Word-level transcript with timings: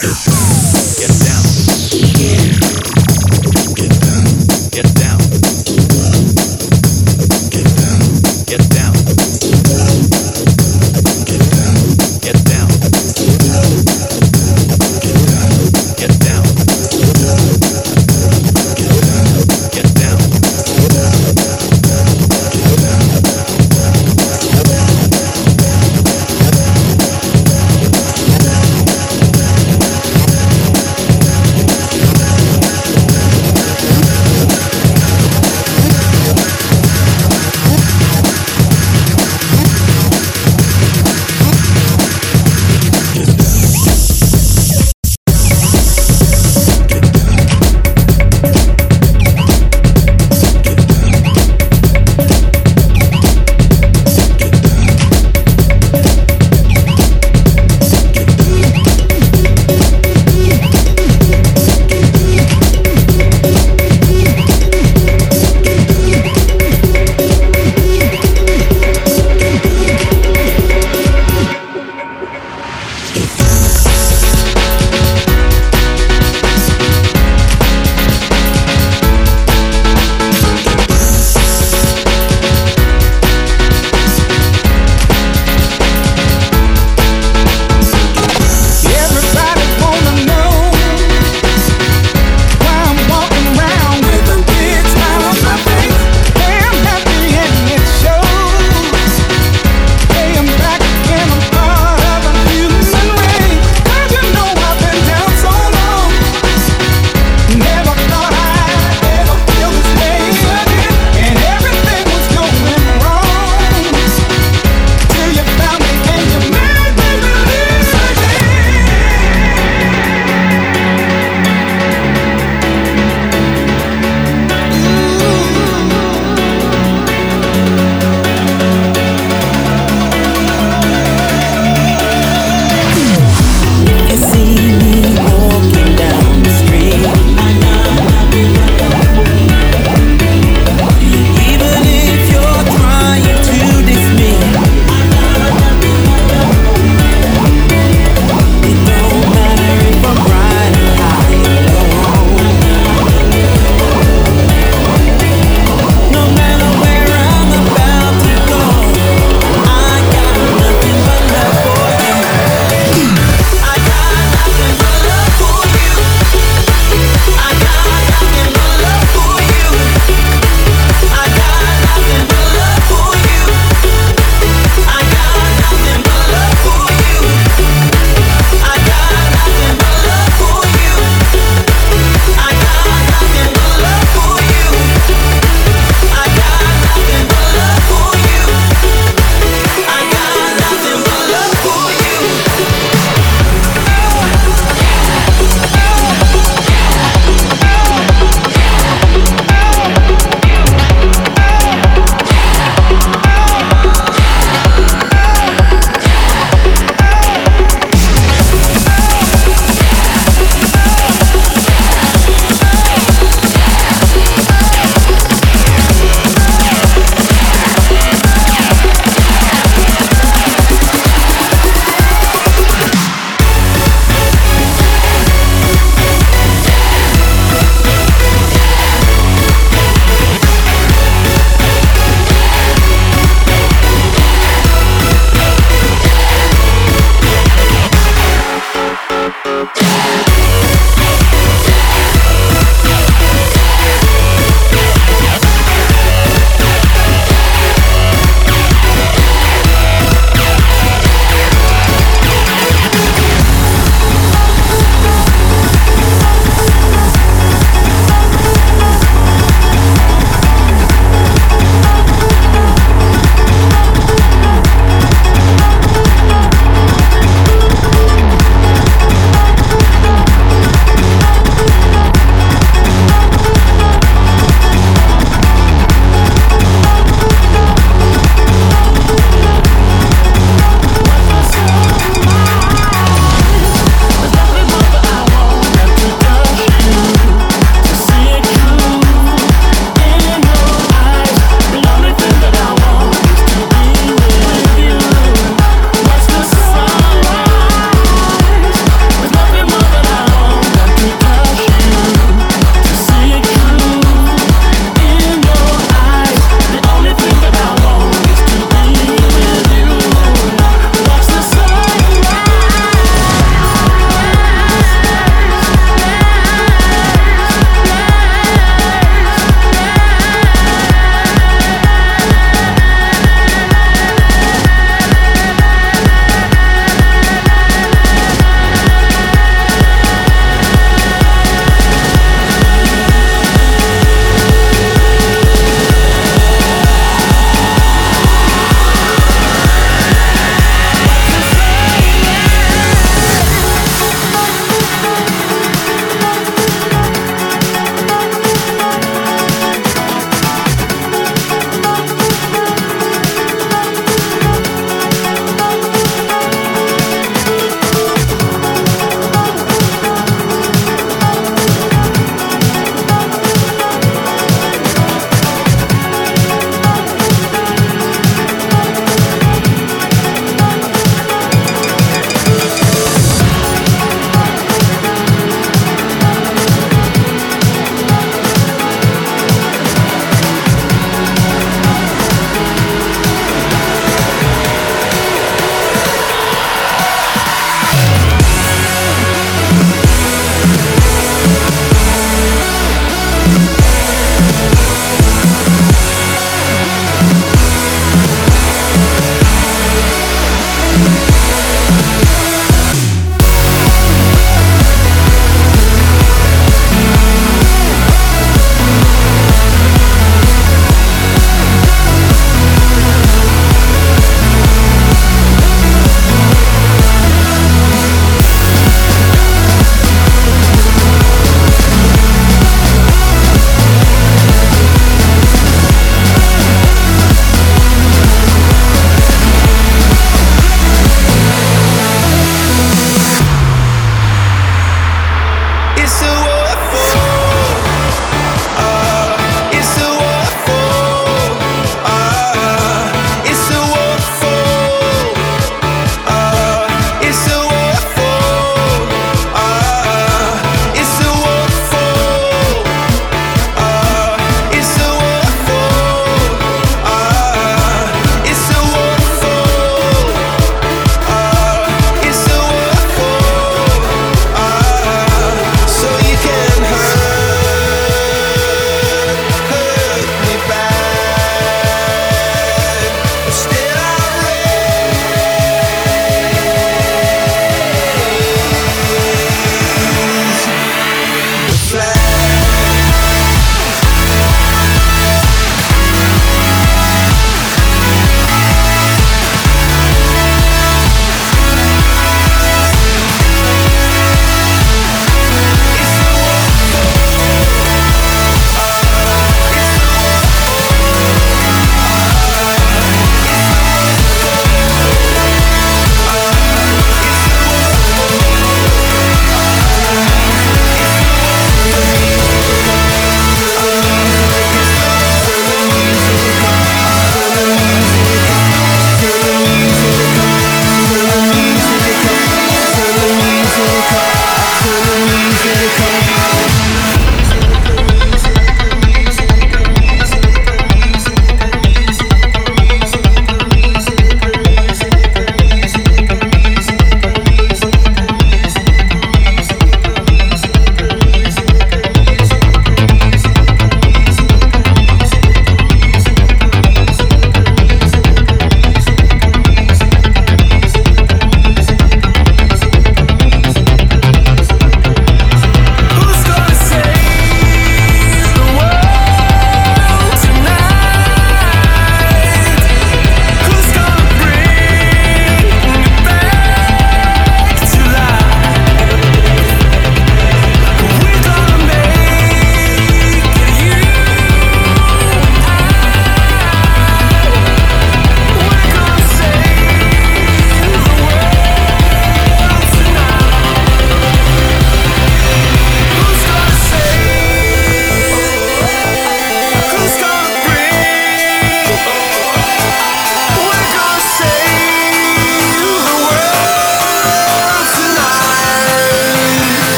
Get 0.00 1.10
down. 1.26 1.77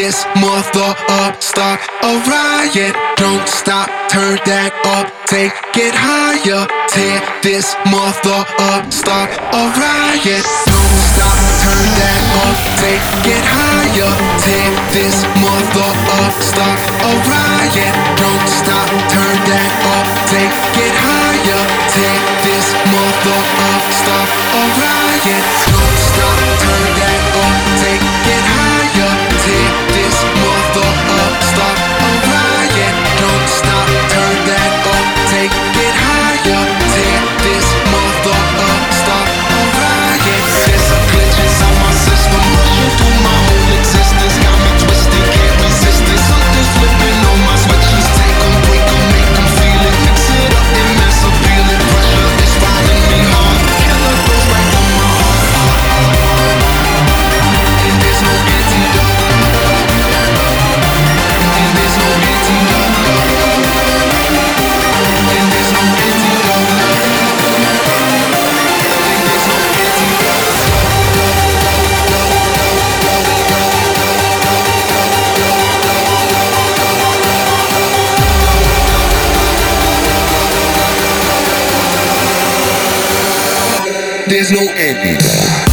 this 0.00 0.24
mother 0.40 0.96
up. 1.20 1.42
Start 1.42 1.80
a 2.00 2.12
riot. 2.24 2.96
Don't 3.20 3.46
stop. 3.46 3.84
Turn 4.08 4.40
that 4.48 4.72
up. 4.96 5.12
Take 5.28 5.52
it 5.76 5.92
higher. 5.92 6.64
Tear 6.88 7.20
this 7.44 7.76
mother 7.92 8.40
up. 8.72 8.88
Start 8.88 9.28
a 9.28 9.62
riot. 9.76 10.44
Don't 10.64 10.96
stop. 11.04 11.36
Turn 11.60 11.84
that 12.00 12.20
up. 12.40 12.56
Take 12.80 13.04
it 13.28 13.44
higher. 13.44 14.12
Tear 14.40 14.72
this 14.96 15.20
mother 15.36 15.92
up. 16.16 16.32
Start 16.40 16.80
a 17.04 17.12
riot. 17.28 17.92
Don't 18.16 18.46
stop. 18.48 18.88
Turn 19.12 19.36
that 19.52 19.72
up. 19.84 20.06
Take 20.32 20.56
it 20.80 20.96
higher. 20.96 21.62
Tear 21.92 22.16
this 22.48 22.72
mother 22.88 23.40
up. 23.68 23.84
Start 23.92 24.28
a 24.32 24.62
riot. 24.80 25.44
Don't 25.68 25.96
stop. 26.08 26.40
Turn 26.64 26.99
there's 84.30 84.52
no 84.52 84.60
ending. 84.60 85.69